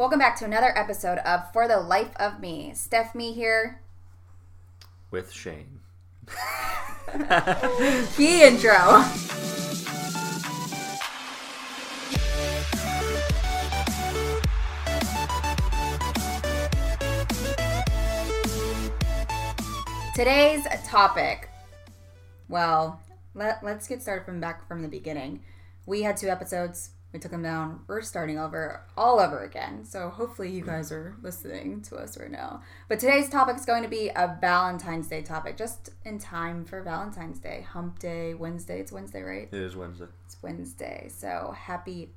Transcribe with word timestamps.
Welcome 0.00 0.18
back 0.20 0.36
to 0.36 0.46
another 0.46 0.72
episode 0.78 1.18
of 1.18 1.52
For 1.52 1.68
the 1.68 1.76
Life 1.76 2.16
of 2.16 2.40
Me. 2.40 2.72
Steph 2.72 3.14
Me 3.14 3.34
here. 3.34 3.82
with 5.10 5.30
Shane. 5.30 5.80
Key 8.16 8.42
intro. 8.42 9.04
Today's 20.14 20.66
topic. 20.86 21.50
Well, 22.48 23.02
let, 23.34 23.62
let's 23.62 23.86
get 23.86 24.00
started 24.00 24.24
from 24.24 24.40
back 24.40 24.66
from 24.66 24.80
the 24.80 24.88
beginning. 24.88 25.42
We 25.84 26.00
had 26.00 26.16
two 26.16 26.30
episodes. 26.30 26.92
We 27.12 27.18
took 27.18 27.32
them 27.32 27.42
down. 27.42 27.80
We're 27.88 28.02
starting 28.02 28.38
over 28.38 28.82
all 28.96 29.18
over 29.18 29.42
again. 29.42 29.84
So 29.84 30.10
hopefully 30.10 30.50
you 30.50 30.62
guys 30.62 30.92
are 30.92 31.16
listening 31.22 31.82
to 31.82 31.96
us 31.96 32.16
right 32.18 32.30
now. 32.30 32.62
But 32.88 33.00
today's 33.00 33.28
topic 33.28 33.56
is 33.56 33.64
going 33.64 33.82
to 33.82 33.88
be 33.88 34.10
a 34.10 34.38
Valentine's 34.40 35.08
Day 35.08 35.22
topic, 35.22 35.56
just 35.56 35.90
in 36.04 36.18
time 36.18 36.64
for 36.64 36.82
Valentine's 36.82 37.40
Day. 37.40 37.66
Hump 37.68 37.98
Day, 37.98 38.34
Wednesday. 38.34 38.80
It's 38.80 38.92
Wednesday, 38.92 39.22
right? 39.22 39.48
It 39.50 39.60
is 39.60 39.74
Wednesday. 39.74 40.06
It's 40.26 40.36
Wednesday. 40.40 41.08
So 41.12 41.54
happy 41.58 42.10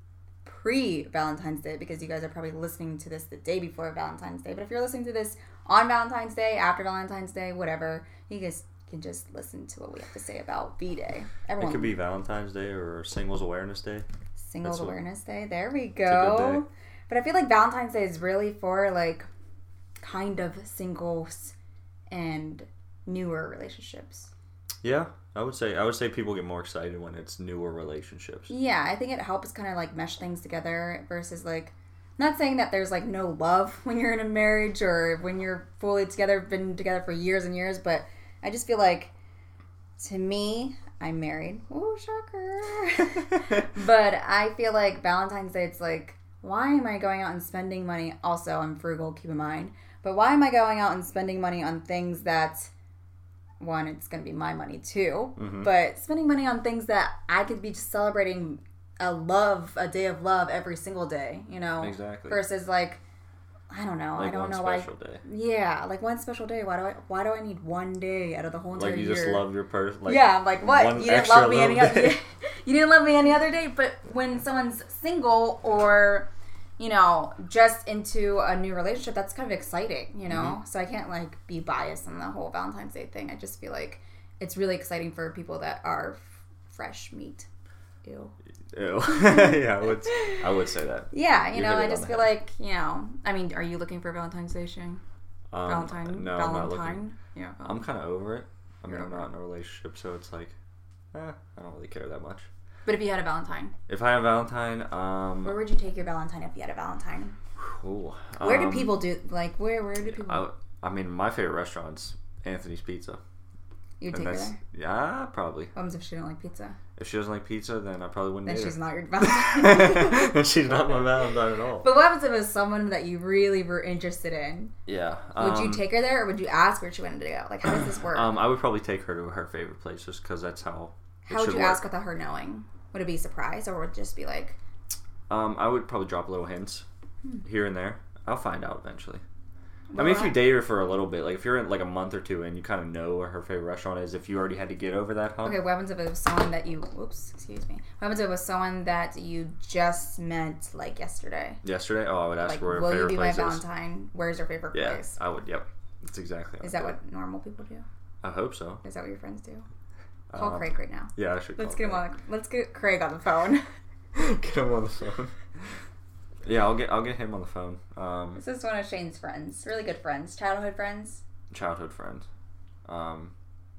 pre 0.46 1.04
Valentine's 1.04 1.62
Day 1.62 1.76
because 1.78 2.02
you 2.02 2.08
guys 2.08 2.24
are 2.24 2.30
probably 2.30 2.52
listening 2.52 2.98
to 3.00 3.10
this 3.10 3.24
the 3.24 3.38
day 3.38 3.60
before 3.60 3.92
Valentine's 3.92 4.44
Day. 4.44 4.54
But 4.54 4.62
if 4.62 4.70
you're 4.70 4.82
listening 4.82 5.06
to 5.06 5.14
this 5.14 5.38
on 5.66 5.88
Valentine's 5.88 6.36
Day, 6.36 6.58
after 6.58 6.84
Valentine's 6.84 7.32
Day, 7.32 7.52
whatever, 7.52 8.06
you 8.30 8.40
guys 8.40 8.64
can 8.90 9.02
just 9.02 9.34
listen 9.34 9.66
to 9.66 9.80
what 9.80 9.92
we 9.92 10.00
have 10.00 10.14
to 10.14 10.20
say 10.20 10.38
about 10.38 10.78
V 10.78 10.96
Day. 10.96 11.24
It 11.50 11.72
could 11.72 11.82
be 11.82 11.96
Valentine's 11.96 12.54
Day 12.54 12.68
or 12.68 13.04
Singles 13.04 13.42
Awareness 13.42 13.82
Day. 13.82 14.04
Singles 14.54 14.80
what- 14.80 14.86
Awareness 14.86 15.22
Day. 15.24 15.48
There 15.50 15.72
we 15.72 15.88
go. 15.88 16.38
day. 16.38 16.76
But 17.10 17.18
I 17.18 17.22
feel 17.24 17.34
like 17.34 17.50
Valentine's 17.50 17.94
Day 17.94 18.04
is 18.04 18.20
really 18.20 18.54
for 18.54 18.92
like 18.92 19.26
kind 20.02 20.40
of 20.40 20.56
singles 20.66 21.54
and 22.12 22.64
newer 23.08 23.50
relationships. 23.50 24.30
Yeah, 24.84 25.08
I 25.36 25.42
would 25.42 25.56
say 25.56 25.76
I 25.76 25.84
would 25.84 25.96
say 25.96 26.08
people 26.08 26.36
get 26.36 26.46
more 26.46 26.60
excited 26.60 27.00
when 27.00 27.16
it's 27.16 27.40
newer 27.40 27.72
relationships. 27.72 28.50
Yeah, 28.50 28.86
I 28.88 28.96
think 28.96 29.12
it 29.12 29.20
helps 29.20 29.52
kind 29.52 29.70
of 29.70 29.76
like 29.76 29.96
mesh 29.96 30.18
things 30.18 30.42
together 30.42 31.04
versus 31.10 31.44
like 31.44 31.74
not 32.20 32.38
saying 32.38 32.58
that 32.58 32.72
there's 32.72 32.92
like 32.92 33.06
no 33.06 33.30
love 33.40 33.74
when 33.86 33.98
you're 34.00 34.14
in 34.14 34.20
a 34.20 34.30
marriage 34.30 34.82
or 34.84 35.18
when 35.22 35.40
you're 35.40 35.68
fully 35.80 36.06
together, 36.06 36.40
been 36.42 36.76
together 36.76 37.02
for 37.02 37.12
years 37.12 37.46
and 37.46 37.56
years, 37.56 37.80
but 37.80 38.06
I 38.44 38.52
just 38.52 38.68
feel 38.68 38.78
like 38.78 39.10
to 40.06 40.18
me, 40.20 40.76
I'm 41.02 41.20
married. 41.20 41.62
Oh, 41.74 41.98
but 43.86 44.14
I 44.26 44.54
feel 44.56 44.74
like 44.74 45.02
Valentine's 45.02 45.54
Day, 45.54 45.66
it's 45.66 45.82
like, 45.82 46.16
why 46.42 46.68
am 46.74 46.86
I 46.88 46.98
going 46.98 47.22
out 47.22 47.32
and 47.32 47.42
spending 47.42 47.86
money? 47.86 48.16
Also, 48.24 48.58
I'm 48.60 48.78
frugal, 48.78 49.14
keep 49.14 49.32
in 49.32 49.38
mind. 49.38 49.72
But 50.02 50.16
why 50.16 50.34
am 50.34 50.44
I 50.44 50.52
going 50.52 50.80
out 50.80 50.92
and 50.94 51.04
spending 51.06 51.40
money 51.40 51.64
on 51.64 51.82
things 51.82 52.24
that, 52.24 52.68
one, 53.60 53.88
it's 53.88 54.08
going 54.08 54.22
to 54.24 54.30
be 54.30 54.36
my 54.36 54.54
money 54.54 54.78
too, 54.80 55.34
Mhm. 55.40 55.64
but 55.64 55.98
spending 55.98 56.28
money 56.28 56.46
on 56.46 56.62
things 56.62 56.86
that 56.88 57.12
I 57.30 57.46
could 57.46 57.62
be 57.62 57.70
just 57.72 57.90
celebrating 57.92 58.60
a 59.00 59.12
love, 59.14 59.72
a 59.78 59.88
day 59.88 60.06
of 60.08 60.22
love 60.22 60.50
every 60.50 60.76
single 60.76 61.06
day, 61.06 61.44
you 61.50 61.60
know? 61.62 61.84
Exactly. 61.84 62.30
Versus 62.30 62.68
like, 62.68 63.00
I 63.76 63.86
don't 63.86 63.98
know. 63.98 64.18
I 64.20 64.30
don't 64.30 64.52
know 64.52 64.62
why. 64.62 64.78
special 64.80 64.98
day. 64.98 65.18
Yeah, 65.32 65.86
like 65.86 66.00
one 66.04 66.20
special 66.20 66.46
day. 66.46 66.64
Why 66.64 66.78
do 66.78 66.84
I? 66.84 66.96
Why 67.08 67.24
do 67.24 67.32
I 67.34 67.42
need 67.42 67.64
one 67.64 67.94
day 67.94 68.36
out 68.36 68.46
of 68.46 68.52
the 68.52 68.60
whole 68.60 68.76
entire 68.76 68.92
Like 68.92 69.00
you 69.00 69.06
year? 69.08 69.16
just 69.16 69.28
love 69.30 69.52
your 69.52 69.64
person. 69.64 70.04
Like 70.04 70.14
yeah, 70.14 70.38
I'm 70.38 70.46
like 70.46 70.64
what? 70.68 71.00
You 71.00 71.06
didn't 71.10 71.28
love 71.28 71.50
me 71.50 71.60
any 71.60 71.80
other. 71.80 72.12
you 72.66 72.74
didn't 72.74 72.90
love 72.90 73.04
me 73.04 73.16
any 73.16 73.32
other 73.32 73.52
day. 73.52 73.68
But 73.68 73.94
when 74.12 74.40
someone's 74.40 74.84
single 74.88 75.60
or, 75.64 76.30
you 76.78 76.90
know, 76.90 77.34
just 77.50 77.88
into 77.88 78.40
a 78.40 78.56
new 78.56 78.74
relationship, 78.76 79.14
that's 79.16 79.34
kind 79.34 79.52
of 79.52 79.58
exciting. 79.58 80.14
You 80.18 80.30
know, 80.30 80.36
Mm-hmm. 80.36 80.66
so 80.66 80.80
I 80.80 80.86
can't 80.86 81.10
like 81.10 81.38
be 81.48 81.60
biased 81.60 82.08
on 82.08 82.20
the 82.20 82.26
whole 82.26 82.50
Valentine's 82.50 82.94
Day 82.94 83.06
thing. 83.06 83.30
I 83.32 83.36
just 83.36 83.60
feel 83.60 83.72
like 83.72 84.00
it's 84.40 84.58
really 84.58 84.76
exciting 84.76 85.12
for 85.12 85.32
people 85.32 85.60
that 85.60 85.82
are 85.84 86.14
f- 86.16 86.44
fresh 86.72 87.12
meat. 87.14 87.46
Ew. 88.06 88.30
Ew. 88.78 89.02
yeah, 89.22 89.80
I 89.82 89.86
would 89.86 90.02
I 90.44 90.50
would 90.50 90.68
say 90.68 90.86
that. 90.86 91.08
Yeah, 91.14 91.50
you 91.50 91.58
You 91.58 91.62
know, 91.62 91.78
I 91.78 91.88
just 91.88 92.06
feel 92.08 92.20
head. 92.20 92.30
like 92.38 92.50
you 92.60 92.74
know. 92.74 93.08
I 93.24 93.32
mean, 93.34 93.54
are 93.54 93.62
you 93.64 93.78
looking 93.78 94.02
for 94.02 94.12
Valentine's 94.12 94.54
Day, 94.54 94.66
Shane? 94.66 95.00
Um, 95.54 95.70
Valentine. 95.70 96.24
No, 96.24 96.34
I'm 96.38 96.52
not 96.54 96.64
looking. 96.70 96.78
Valentine. 96.80 97.18
Yeah. 97.36 97.54
I'm 97.62 97.80
kind 97.80 98.00
of 98.00 98.06
over 98.10 98.38
it. 98.38 98.46
I 98.84 98.88
mean, 98.88 98.96
You're 98.98 99.06
I'm 99.06 99.12
not 99.12 99.30
in 99.30 99.36
a 99.36 99.40
relationship, 99.40 99.98
so 99.98 100.16
it's 100.16 100.34
like, 100.34 100.50
eh, 101.16 101.32
I 101.58 101.62
don't 101.62 101.74
really 101.76 101.88
care 101.88 102.08
that 102.08 102.22
much. 102.22 102.40
But 102.86 102.96
if 102.96 103.02
you 103.02 103.10
had 103.10 103.20
a 103.20 103.24
Valentine, 103.24 103.74
If 103.88 104.02
I 104.02 104.10
had 104.12 104.20
a 104.20 104.22
Valentine, 104.22 104.86
um, 104.92 105.46
where 105.46 105.56
would 105.56 105.70
you 105.70 105.76
take 105.78 105.96
your 105.96 106.06
Valentine 106.06 106.44
if 106.44 106.52
you 106.56 106.62
had 106.62 106.70
a 106.70 106.74
Valentine? 106.74 107.36
ooh, 107.86 108.14
Where 108.40 108.58
do 108.58 108.66
um, 108.66 108.74
people 108.74 108.98
do 108.98 109.20
like 109.30 109.56
where 109.58 109.84
where 109.84 109.94
do 109.96 110.12
people 110.12 110.26
I, 110.30 110.50
I 110.82 110.90
mean, 110.90 111.10
my 111.10 111.30
favorite 111.30 111.54
restaurant's 111.54 112.16
Anthony's 112.44 112.82
Pizza. 112.82 113.20
you 114.02 114.10
And 114.10 114.18
take 114.18 114.26
her 114.28 114.36
there? 114.36 114.62
yeah, 114.78 115.28
probably. 115.32 115.66
What 115.68 115.76
happens 115.76 115.96
if 115.96 116.04
she 116.04 116.16
don't 116.16 116.26
like 116.28 116.42
pizza? 116.42 116.76
If 116.98 117.08
she 117.08 117.16
doesn't 117.18 117.32
like 117.32 117.46
pizza, 117.46 117.80
then 117.80 118.04
I 118.04 118.08
probably 118.10 118.34
wouldn't 118.34 118.48
Then 118.48 118.56
date 118.58 118.64
she's 118.66 118.78
not 118.78 118.94
your 118.94 119.06
Valentine. 119.12 120.32
Then 120.34 120.44
she's 120.44 120.68
not 120.68 120.90
my 120.90 121.00
Valentine 121.00 121.54
at 121.54 121.60
all. 121.62 121.80
but 121.86 121.96
what 121.96 122.04
happens 122.04 122.24
if 122.26 122.32
it 122.32 122.34
was 122.34 122.50
someone 122.50 122.90
that 122.90 123.06
you 123.06 123.18
really 123.18 123.64
were 123.64 123.82
interested 123.82 124.34
in? 124.34 124.74
yeah. 124.88 125.16
Would 125.38 125.58
you 125.60 125.66
um, 125.68 125.72
take 125.72 125.92
her 125.92 126.02
there 126.02 126.24
or 126.24 126.26
would 126.28 126.40
you 126.42 126.48
ask 126.48 126.82
where 126.82 126.92
she 126.92 127.02
wanted 127.02 127.22
to 127.22 127.30
go? 127.30 127.48
Like 127.50 127.62
how 127.62 127.72
does 127.74 127.86
this 127.86 128.04
work? 128.04 128.18
Um, 128.20 128.38
I 128.38 128.48
would 128.48 128.60
probably 128.60 128.82
take 128.82 129.04
her 129.04 129.16
to 129.16 129.30
her 129.30 129.46
favorite 129.46 129.80
place 129.80 130.04
just 130.04 130.22
because 130.22 130.42
that's 130.42 130.62
how. 130.64 130.92
How 131.26 131.40
would 131.40 131.54
you 131.54 131.60
work. 131.60 131.64
ask 131.70 131.84
without 131.84 132.04
her 132.04 132.16
knowing? 132.18 132.64
Would 132.94 133.02
it 133.02 133.06
be 133.06 133.16
a 133.16 133.20
surprise 133.20 133.68
or 133.68 133.80
would 133.80 133.90
it 133.90 133.96
just 133.96 134.16
be 134.16 134.26
like 134.26 134.56
Um, 135.32 135.56
I 135.58 135.68
would 135.68 135.88
probably 135.88 136.08
drop 136.08 136.28
a 136.28 136.32
little 136.32 136.46
hints 136.46 136.84
Hmm. 137.24 137.40
here 137.48 137.66
and 137.66 137.76
there. 137.76 138.00
I'll 138.28 138.38
find 138.38 138.64
out 138.64 138.82
eventually. 138.84 139.20
I 139.98 140.02
mean, 140.02 140.16
if 140.16 140.24
you 140.24 140.32
date 140.32 140.50
her 140.50 140.62
for 140.64 140.82
a 140.82 140.90
little 140.90 141.06
bit, 141.06 141.24
like 141.24 141.36
if 141.36 141.46
you're 141.46 141.58
in 141.58 141.70
like 141.70 141.82
a 141.82 141.86
month 141.86 142.14
or 142.16 142.20
two 142.20 142.42
and 142.44 142.58
you 142.58 142.64
kind 142.64 142.82
of 142.82 142.88
know 142.88 143.16
where 143.18 143.28
her 143.28 143.44
favorite 143.44 143.66
restaurant 143.66 144.00
is, 144.00 144.14
if 144.16 144.28
you 144.28 144.40
already 144.40 144.56
had 144.56 144.70
to 144.70 144.76
get 144.76 144.94
over 144.96 145.14
that 145.14 145.34
hump, 145.34 145.50
Okay, 145.54 145.60
what 145.60 145.70
happens 145.72 145.92
if 145.92 146.00
it 146.00 146.10
was 146.10 146.18
someone 146.20 146.50
that 146.52 146.66
you 146.66 146.82
whoops, 146.82 147.32
excuse 147.36 147.68
me. 147.70 147.76
What 147.76 147.82
happens 148.08 148.20
if 148.20 148.26
it 148.26 148.30
was 148.30 148.44
someone 148.44 148.86
that 148.86 149.18
you 149.20 149.52
just 149.68 150.18
met 150.18 150.68
like 150.74 150.98
yesterday? 151.00 151.58
yesterday, 151.64 152.08
oh, 152.10 152.18
I 152.18 152.28
would 152.28 152.38
ask 152.40 152.52
Like, 152.54 152.62
where 152.62 152.74
her 152.76 152.82
will 152.82 152.98
you 153.02 153.08
be 153.08 153.18
my. 153.18 153.32
Valentine? 153.32 154.10
Where's 154.14 154.40
your 154.40 154.48
favorite 154.48 154.76
Yeah, 154.76 154.94
place? 154.96 155.16
I 155.22 155.30
would. 155.30 155.48
Yep, 155.48 155.68
that's 156.02 156.18
exactly. 156.18 156.60
Is 156.66 156.72
that 156.72 156.84
what 156.84 157.12
normal 157.12 157.40
people 157.42 157.64
do? 157.66 157.78
I 158.24 158.32
hope 158.32 158.56
so. 158.56 158.80
Is 158.86 158.96
that 158.96 159.02
what 159.02 159.10
your 159.10 159.20
friends 159.20 159.42
do? 159.42 159.62
Call 160.34 160.54
Um, 160.54 160.58
Craig 160.58 160.78
right 160.80 160.92
now. 160.92 161.08
Yeah, 161.16 161.36
I 161.36 161.40
should. 161.40 161.58
Let's 161.58 161.76
call 161.76 161.78
get 161.78 161.90
him 161.90 161.96
on. 161.96 162.22
Let's 162.30 162.48
get 162.48 162.74
Craig 162.74 163.02
on 163.02 163.14
the 163.14 163.20
phone. 163.20 163.62
Get 164.42 164.56
him 164.58 164.74
on 164.74 164.84
the 164.84 164.90
phone. 164.90 165.28
yeah, 166.46 166.64
I'll 166.64 166.76
get 166.76 166.92
I'll 166.92 167.02
get 167.02 167.16
him 167.16 167.34
on 167.34 167.40
the 167.42 167.48
phone. 167.48 167.80
Um, 167.98 168.36
this 168.36 168.48
is 168.48 168.64
one 168.64 168.78
of 168.78 168.86
Shane's 168.88 169.18
friends, 169.18 169.64
really 169.66 169.82
good 169.84 169.98
friends, 169.98 170.36
childhood 170.36 170.76
friends. 170.76 171.24
childhood 171.54 171.92
friend. 171.92 172.22
Um, 172.88 173.32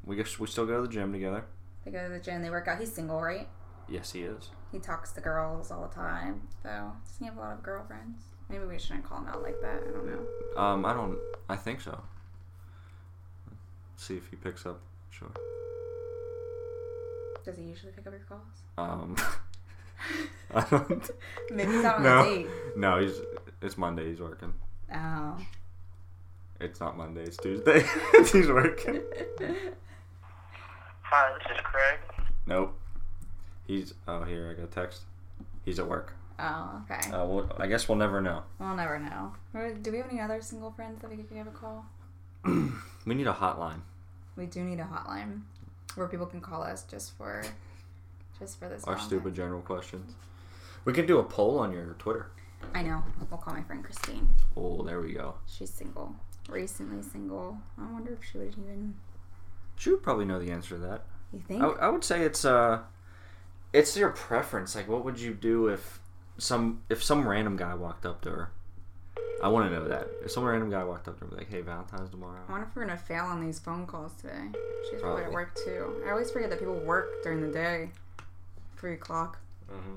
we 0.04 0.16
guess 0.16 0.38
we 0.40 0.48
still 0.48 0.66
go 0.66 0.76
to 0.80 0.82
the 0.88 0.92
gym 0.92 1.12
together. 1.12 1.44
They 1.84 1.90
go 1.92 2.02
to 2.02 2.08
the 2.12 2.18
gym, 2.18 2.42
they 2.42 2.50
work 2.50 2.66
out. 2.66 2.80
He's 2.80 2.92
single, 2.92 3.20
right? 3.20 3.46
Yes, 3.88 4.10
he 4.12 4.22
is. 4.22 4.50
He 4.72 4.78
talks 4.80 5.12
to 5.12 5.20
girls 5.20 5.70
all 5.70 5.82
the 5.86 5.94
time. 5.94 6.48
though. 6.64 6.92
does 7.06 7.16
he 7.18 7.26
have 7.26 7.36
a 7.36 7.40
lot 7.40 7.52
of 7.52 7.62
girlfriends? 7.62 8.22
Maybe 8.48 8.64
we 8.64 8.78
shouldn't 8.78 9.04
call 9.04 9.18
him 9.18 9.28
out 9.28 9.42
like 9.42 9.60
that. 9.60 9.82
I 9.88 9.92
don't 9.92 10.06
know. 10.06 10.60
Um, 10.60 10.84
I 10.84 10.92
don't. 10.94 11.18
I 11.48 11.54
think 11.56 11.80
so. 11.80 12.00
Let's 13.92 14.04
see 14.04 14.16
if 14.16 14.28
he 14.28 14.36
picks 14.36 14.66
up. 14.66 14.80
Sure. 15.10 15.30
Does 17.44 17.56
he 17.56 17.62
usually 17.62 17.92
pick 17.92 18.06
up 18.06 18.12
your 18.12 18.22
calls? 18.22 18.62
Um, 18.78 19.16
I 20.54 20.64
don't. 20.70 21.10
Maybe 21.50 21.72
he's 21.72 21.84
out 21.84 21.96
on 21.96 22.02
no, 22.02 22.20
a 22.20 22.24
date. 22.24 22.46
no, 22.76 23.00
he's. 23.00 23.20
It's 23.60 23.78
Monday. 23.78 24.08
He's 24.08 24.20
working. 24.20 24.54
Oh. 24.94 25.36
It's 26.60 26.80
not 26.80 26.96
Monday. 26.96 27.22
It's 27.22 27.36
Tuesday. 27.36 27.84
he's 28.32 28.48
working. 28.48 29.00
Hi, 31.02 31.38
this 31.38 31.56
is 31.56 31.62
Craig. 31.62 31.98
Nope. 32.46 32.78
He's. 33.66 33.94
Oh, 34.06 34.22
here 34.24 34.50
I 34.50 34.54
got 34.54 34.64
a 34.64 34.68
text. 34.68 35.02
He's 35.64 35.78
at 35.78 35.88
work. 35.88 36.14
Oh, 36.38 36.82
okay. 36.90 37.10
Uh, 37.10 37.24
well, 37.26 37.52
I 37.58 37.66
guess 37.66 37.88
we'll 37.88 37.98
never 37.98 38.20
know. 38.20 38.42
We'll 38.58 38.74
never 38.74 38.98
know. 38.98 39.32
Do 39.82 39.92
we 39.92 39.98
have 39.98 40.10
any 40.10 40.20
other 40.20 40.40
single 40.42 40.72
friends 40.72 41.00
that 41.00 41.10
we 41.10 41.16
could 41.16 41.30
give 41.32 41.46
a 41.46 41.50
call? 41.50 41.84
we 42.44 43.14
need 43.14 43.26
a 43.26 43.32
hotline. 43.32 43.80
We 44.36 44.46
do 44.46 44.62
need 44.64 44.80
a 44.80 44.84
hotline 44.84 45.42
where 45.96 46.08
people 46.08 46.26
can 46.26 46.40
call 46.40 46.62
us 46.62 46.84
just 46.84 47.16
for 47.16 47.44
just 48.38 48.58
for 48.58 48.68
this. 48.68 48.84
Our 48.84 48.98
stupid 48.98 49.34
general 49.34 49.60
questions. 49.60 50.14
We 50.84 50.92
could 50.92 51.06
do 51.06 51.18
a 51.18 51.24
poll 51.24 51.58
on 51.58 51.72
your 51.72 51.94
Twitter. 51.98 52.30
I 52.74 52.82
know. 52.82 53.02
We'll 53.30 53.38
call 53.38 53.54
my 53.54 53.62
friend 53.62 53.84
Christine. 53.84 54.28
Oh, 54.56 54.82
there 54.82 55.00
we 55.00 55.12
go. 55.12 55.34
She's 55.46 55.70
single. 55.70 56.14
Recently 56.48 57.02
single. 57.02 57.58
I 57.78 57.90
wonder 57.92 58.12
if 58.12 58.28
she 58.30 58.38
would 58.38 58.54
even. 58.58 58.94
She 59.76 59.90
would 59.90 60.02
probably 60.02 60.24
know 60.24 60.38
the 60.38 60.50
answer 60.50 60.76
to 60.76 60.80
that. 60.82 61.04
You 61.32 61.40
think? 61.40 61.62
I, 61.62 61.68
I 61.68 61.88
would 61.88 62.04
say 62.04 62.22
it's 62.22 62.44
uh, 62.44 62.80
it's 63.72 63.96
your 63.96 64.10
preference. 64.10 64.74
Like, 64.74 64.88
what 64.88 65.04
would 65.04 65.18
you 65.18 65.34
do 65.34 65.68
if 65.68 66.00
some 66.38 66.82
if 66.88 67.02
some 67.02 67.26
random 67.26 67.56
guy 67.56 67.74
walked 67.74 68.06
up 68.06 68.20
to 68.22 68.30
her? 68.30 68.50
I 69.44 69.48
want 69.48 69.70
to 69.70 69.78
know 69.78 69.86
that. 69.88 70.08
If 70.24 70.30
some 70.30 70.42
random 70.42 70.70
guy 70.70 70.82
walked 70.84 71.06
up 71.06 71.18
to 71.18 71.26
me 71.26 71.32
like, 71.36 71.50
"Hey, 71.50 71.60
Valentine's 71.60 72.08
tomorrow." 72.08 72.40
I 72.48 72.50
wonder 72.50 72.66
if 72.66 72.74
we're 72.74 72.86
gonna 72.86 72.96
fail 72.96 73.26
on 73.26 73.44
these 73.44 73.58
phone 73.58 73.86
calls 73.86 74.14
today. 74.14 74.48
She's 74.88 75.02
probably, 75.02 75.20
probably 75.20 75.24
at 75.24 75.32
work 75.32 75.54
too. 75.54 76.02
I 76.06 76.12
always 76.12 76.30
forget 76.30 76.48
that 76.48 76.58
people 76.58 76.76
work 76.76 77.22
during 77.22 77.42
the 77.42 77.52
day. 77.52 77.90
Three 78.78 78.94
o'clock. 78.94 79.38
Mm-hmm. 79.70 79.96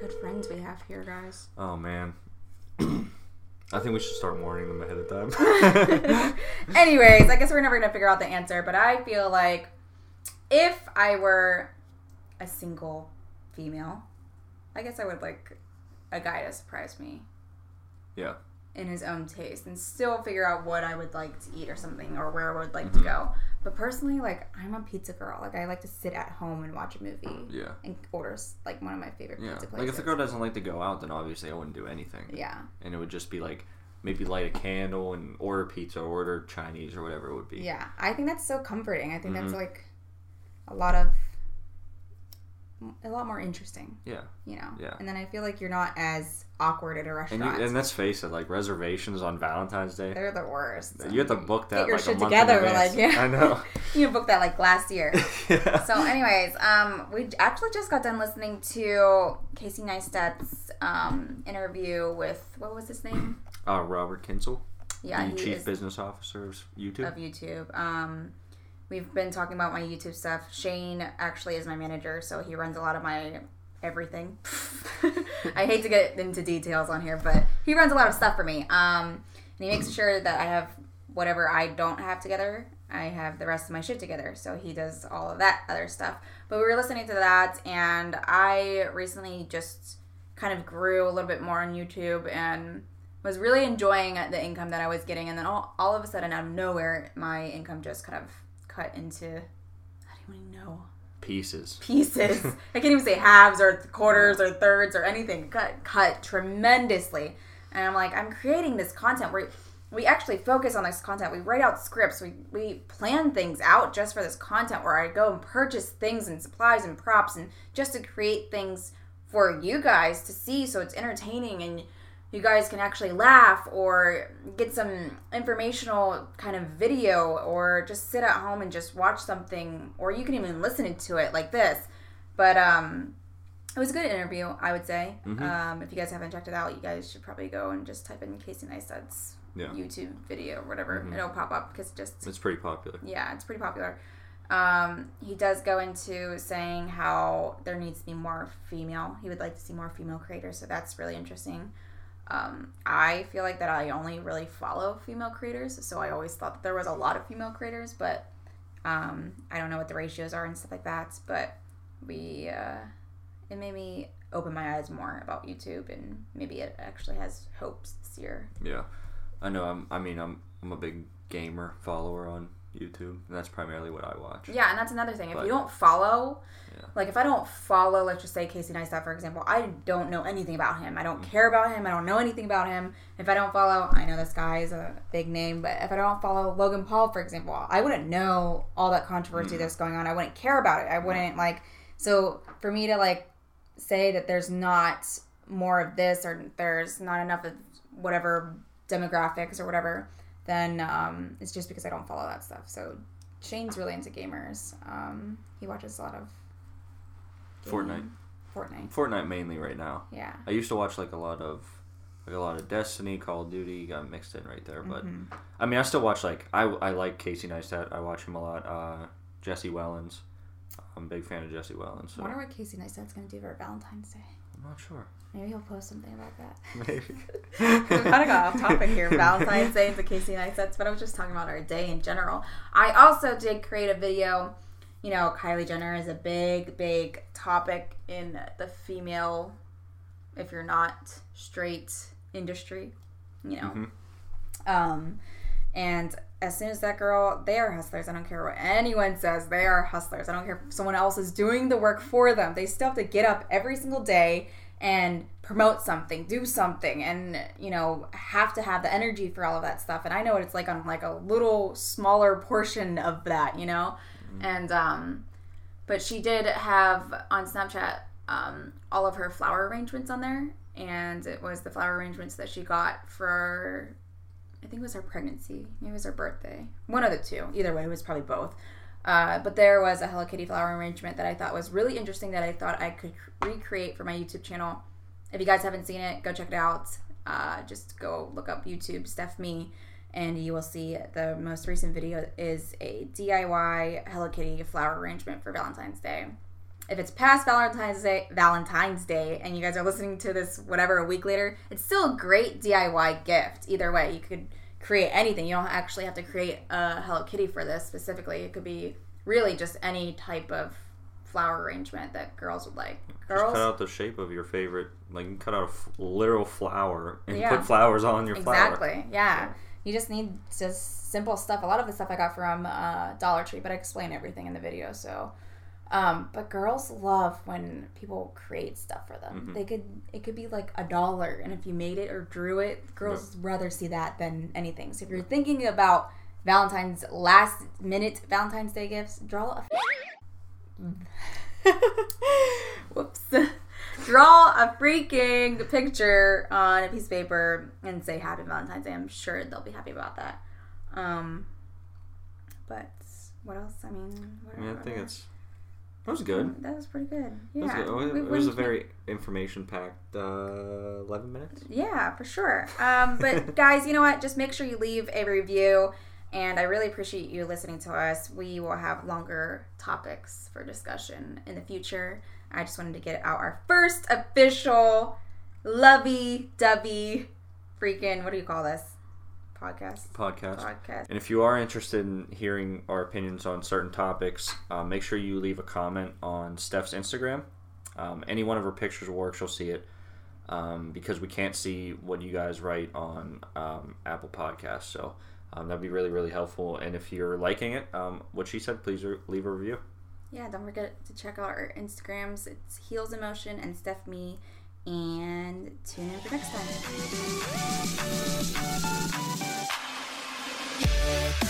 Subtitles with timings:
[0.00, 1.50] Good friends we have here, guys.
[1.56, 2.14] Oh man.
[2.80, 6.34] I think we should start warning them ahead of time.
[6.74, 9.68] Anyways, I guess we're never gonna figure out the answer, but I feel like
[10.50, 11.70] if I were
[12.42, 13.08] a single
[13.52, 14.02] female,
[14.74, 15.56] I guess I would like
[16.10, 17.22] a guy to surprise me
[18.16, 18.34] yeah.
[18.74, 21.76] in his own taste and still figure out what I would like to eat or
[21.76, 22.98] something or where I would like Mm-hmm.
[22.98, 23.28] to go.
[23.64, 25.38] But personally, like I'm a pizza girl.
[25.40, 27.72] Like I like to sit at home and watch a movie Yeah.
[27.84, 28.36] and order
[28.66, 29.54] like one of my favorite Yeah.
[29.54, 31.86] pizza Like if the girl doesn't like to go out, then obviously I wouldn't do
[31.86, 32.24] anything.
[32.34, 32.58] yeah.
[32.82, 33.64] And it would just be like
[34.02, 37.60] maybe light a candle and order pizza, or order Chinese or whatever it would be.
[37.60, 39.12] Yeah, I think that's so comforting.
[39.12, 39.56] I think that's Mhm.
[39.56, 39.84] like
[40.66, 41.06] a lot of
[43.04, 44.22] a lot more interesting, Yeah.
[44.44, 44.68] you know.
[44.80, 44.94] Yeah.
[44.98, 47.58] And then I feel like you're not as awkward at a And restaurant.
[47.58, 50.94] you, and let's face it, like reservations on Valentine's Day, They're the worst.
[51.10, 53.20] you have to book that Get your like shit a month together, like, yeah.
[53.20, 53.60] I know.
[53.94, 55.12] you booked that like last year.
[55.48, 55.84] yeah.
[55.84, 62.42] so, anyways, um, we actually just got done listening to Casey Neistat's um interview with
[62.58, 63.38] what was his name?
[63.66, 64.60] Uh, Robert Kyncl,
[65.02, 67.06] Yeah, the he chief is business officer of YouTube.
[67.08, 67.76] of YouTube.
[67.78, 68.32] Um,
[68.92, 70.42] we've been talking about my YouTube stuff.
[70.52, 73.40] Shane actually is my manager, so he runs a lot of my
[73.82, 74.36] everything.
[75.56, 78.36] I hate to get into details on here, but he runs a lot of stuff
[78.36, 78.66] for me.
[78.68, 79.24] Um,
[79.58, 80.68] and he makes sure that I have
[81.14, 82.66] whatever I don't have together.
[82.90, 85.88] I have the rest of my shit together, so he does all of that other
[85.88, 86.16] stuff.
[86.50, 89.96] But we were listening to that, and I recently just
[90.36, 92.82] kind of grew a little bit more on YouTube and
[93.22, 96.06] was really enjoying the income that I was getting, and then all, all of a
[96.06, 98.41] sudden, out of nowhere, my income just kind of
[98.74, 99.40] cut into
[100.06, 100.82] how do you even know
[101.20, 101.78] Pieces.
[101.80, 102.44] pieces.
[102.74, 105.48] I can't even say halves or quarters or thirds or anything.
[105.50, 107.36] Cut cut tremendously,
[107.70, 109.48] and I'm like, I'm creating this content where
[109.92, 111.30] we actually focus on this content.
[111.30, 112.20] We write out scripts.
[112.20, 116.26] We we plan things out just for this content where I go and purchase things
[116.26, 118.92] and supplies and props and just to create things
[119.28, 121.82] for you guys to see so it's entertaining and
[122.32, 128.24] you guys can actually laugh or get some informational kind of video or just sit
[128.24, 131.86] at home and just watch something or you can even listen to it like this
[132.36, 133.14] but um
[133.76, 135.40] it was a good interview i would say Mhm.
[135.42, 138.06] um, if you guys haven't checked it out you guys should probably go and just
[138.06, 139.66] type in casey neistat's Yeah.
[139.68, 141.12] youtube video or whatever Mhm.
[141.14, 142.98] it'll pop up because just It's pretty popular.
[143.02, 143.98] yeah, it's pretty popular.
[144.50, 149.16] Um, he does go into saying how there needs to be more female.
[149.22, 151.72] He would like to see more female creators, so that's really interesting.
[152.28, 156.54] Um, I feel like that I only really follow female creators, so I always thought
[156.54, 158.26] that there was a lot of female creators, but
[158.84, 161.18] um, I don't know what the ratios are and stuff like that.
[161.26, 161.56] But
[162.06, 162.76] we, uh,
[163.50, 167.94] it made me open my eyes more about YouTube, and maybe it actually has hopes
[168.02, 168.48] this year.
[168.62, 168.84] Yeah,
[169.40, 169.64] I know.
[169.64, 169.86] I'm.
[169.90, 170.40] I mean, I'm.
[170.62, 172.48] I'm a big gamer follower on
[172.78, 174.48] YouTube, and that's primarily what I watch.
[174.48, 175.30] Yeah, and that's another thing.
[175.30, 176.38] If But- you don't follow.
[176.94, 180.22] Like if I don't follow, let's just say Casey Neistat, for example, I don't know
[180.22, 180.98] anything about him.
[180.98, 181.86] I don't care about him.
[181.86, 182.94] I don't know anything about him.
[183.18, 185.96] If I don't follow, I know this guy is a big name, but if I
[185.96, 190.06] don't follow Logan Paul, for example, I wouldn't know all that controversy that's going on.
[190.06, 190.90] I wouldn't care about it.
[190.90, 191.62] I wouldn't like.
[191.96, 193.30] So for me to like
[193.76, 195.06] say that there's not
[195.46, 197.52] more of this or there's not enough of
[197.94, 198.54] whatever
[198.88, 200.08] demographics or whatever,
[200.44, 202.64] then um, it's just because I don't follow that stuff.
[202.66, 202.98] So
[203.40, 204.74] Shane's really into gamers.
[204.86, 206.28] Um, he watches a lot of
[207.66, 208.08] Fortnite.
[208.54, 208.90] Fortnite.
[208.92, 210.04] Fortnite mainly right now.
[210.12, 210.34] Yeah.
[210.46, 211.64] I used to watch like a lot of,
[212.26, 213.86] like a lot of Destiny, Call of Duty.
[213.86, 215.26] Got mixed in right there, but Mhm.
[215.58, 217.92] I mean, I still watch like I I like Casey Neistat.
[217.92, 218.66] I watch him a lot.
[218.66, 219.06] Uh,
[219.40, 220.20] Jesse Wellens.
[220.96, 222.18] I'm a big fan of Jesse Wellens.
[222.18, 224.20] I wonder what Casey Neistat's gonna do for Valentine's Day.
[224.56, 225.06] I'm not sure.
[225.34, 226.58] Maybe he'll post something about that.
[226.86, 227.14] Maybe.
[227.58, 227.66] we
[228.10, 229.08] kind of got off topic here.
[229.08, 232.44] Valentine's Day into Casey Neistat's, but I was just talking about our day in general.
[232.74, 234.54] I also did create a video.
[235.02, 239.52] You know, Kylie Jenner is a big, big topic in the female,
[240.36, 241.92] if you're not straight
[242.32, 242.92] industry.
[243.44, 243.90] You know, Mhm.
[244.66, 245.18] Um,
[245.74, 248.08] and as soon as that girl, they are hustlers.
[248.08, 249.48] I don't care what anyone says.
[249.48, 250.28] They are hustlers.
[250.28, 252.54] I don't care if someone else is doing the work for them.
[252.54, 254.48] They still have to get up every single day
[254.80, 259.56] and promote something, do something, and you know have to have the energy for all
[259.56, 260.02] of that stuff.
[260.04, 263.66] And I know what it's like on like a little smaller portion of that, you
[263.66, 263.96] know.
[264.40, 265.24] And um,
[265.86, 271.26] but she did have on Snapchat um, all of her flower arrangements on there, and
[271.26, 273.94] it was the flower arrangements that she got for
[274.62, 277.46] I think it was her pregnancy, maybe it was her birthday, one of the two.
[277.54, 278.54] Either way, it was probably both.
[279.04, 282.30] Uh, but there was a Hello Kitty flower arrangement that I thought was really interesting
[282.30, 283.12] that I thought I could
[283.42, 284.80] recreate for my YouTube channel.
[285.32, 286.96] If you guys haven't seen it, go check it out.
[287.26, 289.72] Uh, just go look up YouTube Steph Me,
[290.14, 295.42] and you will see the most recent video is a DIY Hello Kitty flower arrangement
[295.42, 296.26] for Valentine's Day.
[296.88, 300.98] if it's past Valentine's Day, Valentine's Day, and you guys are listening to this whatever
[300.98, 303.64] a week later, it's still a great DIY gift.
[303.68, 304.46] Either way, you could
[304.80, 305.46] create anything.
[305.46, 308.42] You don't actually have to create a Hello Kitty for this specifically.
[308.42, 310.74] It could be really just any type of
[311.24, 312.98] flower arrangement that girls would like.
[313.08, 314.88] Just Girls, cut out the shape of your favorite.
[315.10, 317.56] Like you can cut out a f- literal flower and Yeah.
[317.56, 318.54] put flowers on your flower.
[318.74, 319.06] exactly.
[319.10, 319.52] Yeah,
[319.84, 321.62] you just need just simple stuff.
[321.62, 324.46] A lot of the stuff I got from uh, Dollar Tree, but I explain everything
[324.46, 324.92] in the video.
[324.92, 325.32] So,
[325.90, 329.40] um, but girls love when people create stuff for them.
[329.40, 329.52] Mm-hmm.
[329.54, 332.60] They could it could be like a dollar, and if you made it or drew
[332.60, 334.92] it, girls rather see that than anything.
[334.92, 336.10] So if you're thinking about
[336.44, 339.66] Valentine's last minute Valentine's Day gifts, draw a.
[342.94, 343.20] Whoops.
[344.04, 348.92] Draw a freaking picture on a piece of paper and say Happy Valentine's Day.
[348.92, 350.42] I'm sure they'll be happy about that.
[350.94, 351.46] Um,
[352.68, 352.90] but
[353.44, 353.74] what else?
[353.84, 355.24] I mean, I mean, I think it's
[356.04, 356.62] that was good.
[356.62, 357.38] that was pretty good.
[357.54, 358.12] It was, Yeah, good.
[358.12, 361.62] We It was a very information packed uh, eleven minutes.
[361.68, 362.68] Yeah, for sure.
[362.78, 364.20] Um, but guys, you know what?
[364.20, 365.92] Just make sure you leave a review.
[366.32, 368.30] And I really appreciate you listening to us.
[368.30, 372.22] We will have longer topics for discussion in the future.
[372.52, 375.18] I just wanted to get out our first official
[375.64, 377.28] lovey dovey
[377.80, 378.82] freaking, what do you call this?
[379.60, 380.08] Podcast?
[380.12, 380.58] Podcast.
[380.58, 381.06] Podcast.
[381.08, 385.18] And if you are interested in hearing our opinions on certain topics, uh, make sure
[385.18, 387.42] you leave a comment on Steph's Instagram.
[387.96, 389.34] Um, any one of her pictures will work.
[389.34, 389.86] She'll see it.
[390.48, 394.82] Um, because we can't see what you guys write on um, Apple Podcasts.
[394.82, 395.14] So
[395.52, 396.78] um, that'd be really, really helpful.
[396.78, 399.78] And if you're liking it, um, what she said, please re- leave a review.
[400.32, 402.46] Yeah, don't forget to check out our Instagrams.
[402.46, 404.38] It's Heels Emotion and Steph Me.
[404.86, 406.48] And tune in for next
[411.42, 411.48] time.